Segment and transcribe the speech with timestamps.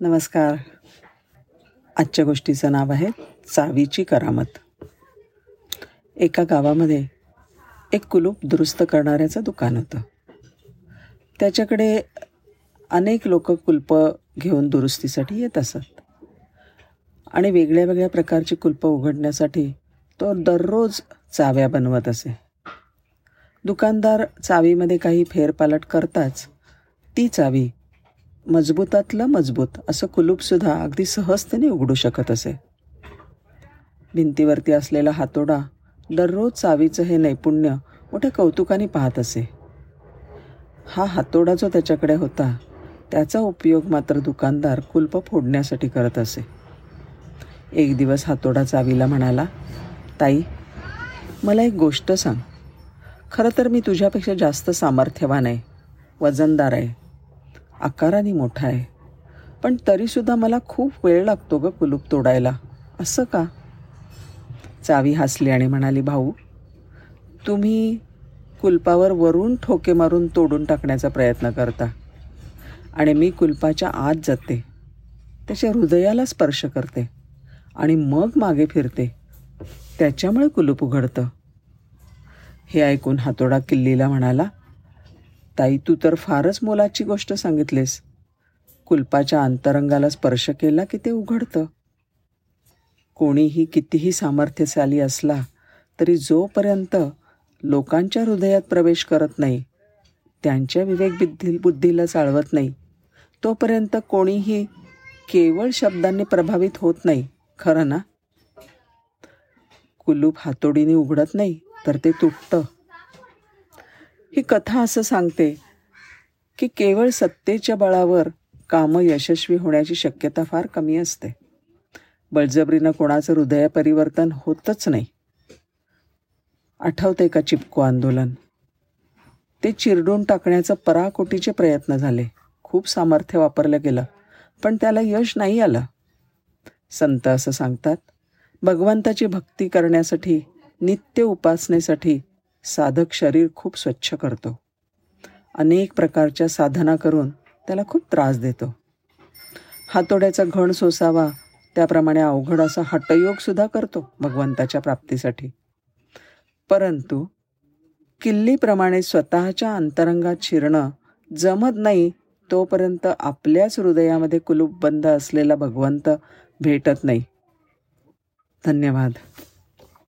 [0.00, 0.54] नमस्कार.
[1.96, 3.06] आजच्या गोष्टीचं नाव आहे
[3.54, 4.84] चावीची करामत.
[6.16, 7.06] एका गावामध्ये
[7.92, 10.00] एक कुलूप दुरुस्त करणाऱ्याचं दुकान होतं.
[11.40, 12.00] त्याच्याकडे
[12.90, 16.00] अनेक लोक कुलपं घेऊन दुरुस्तीसाठी येत असत.
[17.32, 19.72] आणि वेगळ्या वेगळ्या प्रकारची कुलपं उघडण्यासाठी
[20.20, 21.00] तो दररोज
[21.32, 22.38] चाव्या बनवत असे.
[23.64, 26.46] दुकानदार चावीमध्ये काही फेरपालट करताच
[27.16, 27.70] ती चावी
[28.48, 32.52] मजबूतातलं मजबूत असं कुलूपसुद्धा अगदी सहजतेने उघडू शकत असे.
[34.14, 35.58] भिंतीवरती असलेला हातोडा
[36.10, 37.70] दररोज चावीचं हे नैपुण्य
[38.12, 39.48] मोठ्या कौतुकाने पाहत असे.
[40.86, 42.56] हा हातोडा जो त्याच्याकडे होता
[43.12, 46.46] त्याचा उपयोग मात्र दुकानदार कुलप फोडण्यासाठी करत असे.
[47.72, 49.44] एक दिवस हातोडा चावीला म्हणाला
[50.20, 50.42] ताई
[51.44, 52.40] मला एक गोष्ट सांग.
[53.32, 55.60] खरं तर मी तुझ्यापेक्षा जास्त सामर्थ्यवान आहे
[56.20, 57.07] वजनदार आहे.
[57.80, 58.84] आकाराने मोठा आहे.
[59.62, 62.52] पण तरीसुद्धा मला खूप वेळ लागतो ग कुलूप तोडायला.
[63.00, 63.44] असं का?
[64.82, 66.32] चावी हसली आणि म्हणाली भाऊ
[67.46, 67.98] तुम्ही
[68.60, 71.84] कुलपावर वरून ठोके मारून तोडून टाकण्याचा प्रयत्न करता
[72.96, 74.64] आणि मी कुलपाच्या आत जाते.
[75.48, 77.10] त्याच्या हृदयाला स्पर्श करते
[77.76, 79.14] आणि मग मागे फिरते.
[79.98, 81.28] त्याच्यामुळे कुलूप उघडतं.
[82.66, 84.44] हे ऐकून हातोडा किल्लीला म्हणाला
[85.58, 88.00] ताई तू तर फारच मोलाची गोष्ट सांगितलीस.
[88.86, 91.64] कुलपाच्या अंतरंगाला स्पर्श केला की ते उघडतं.
[93.14, 95.42] कोणीही कितीही सामर्थ्यशाली असला
[96.00, 96.96] तरी जोपर्यंत
[97.62, 99.64] लोकांच्या हृदयात प्रवेश करत नाही
[100.44, 102.72] त्यांच्या विवेक बुद्धी बुद्धीला चाळवत नाही
[103.44, 104.64] तोपर्यंत कोणीही
[105.32, 107.26] केवळ शब्दांनी प्रभावित होत नाही.
[107.58, 107.98] खरं ना?
[109.98, 112.62] कुलूप हातोडीने उघडत नाही तर ते तुटतं.
[114.36, 115.54] ही कथा असं सांगते
[116.58, 118.28] की केवळ सत्तेच्या बळावर
[118.70, 121.34] कामं यशस्वी होण्याची शक्यता फार कमी असते.
[122.32, 125.06] बळजबरीनं कोणाचं हृदय परिवर्तन होतच नाही.
[126.80, 128.30] आठवते का चिपको आंदोलन?
[129.64, 132.26] ते चिरडून टाकण्याचं पराकोटीचे प्रयत्न झाले.
[132.62, 134.04] खूप सामर्थ्य वापरलं गेलं
[134.62, 135.80] पण त्याला यश नाही आलं.
[136.90, 137.96] संत असं सांगतात
[138.62, 140.40] भगवंताची भक्ती करण्यासाठी
[140.80, 142.20] नित्य उपासनेसाठी
[142.64, 144.58] साधक शरीर खूप स्वच्छ करतो.
[145.54, 148.74] अनेक प्रकारच्या साधना करून त्याला खूप त्रास देतो.
[149.94, 151.28] हातोड्याचा घण सोसावा
[151.74, 155.50] त्याप्रमाणे अवघड असा हटयोगसुद्धा करतो भगवंताच्या प्राप्तीसाठी.
[156.70, 157.26] परंतु
[158.20, 160.90] किल्लीप्रमाणे स्वतःच्या अंतरंगात शिरणं
[161.36, 162.10] जमत नाही
[162.50, 166.08] तोपर्यंत आपल्याच हृदयामध्ये कुलूप बंद असलेला भगवंत
[166.60, 167.24] भेटत नाही.
[168.66, 169.12] धन्यवाद.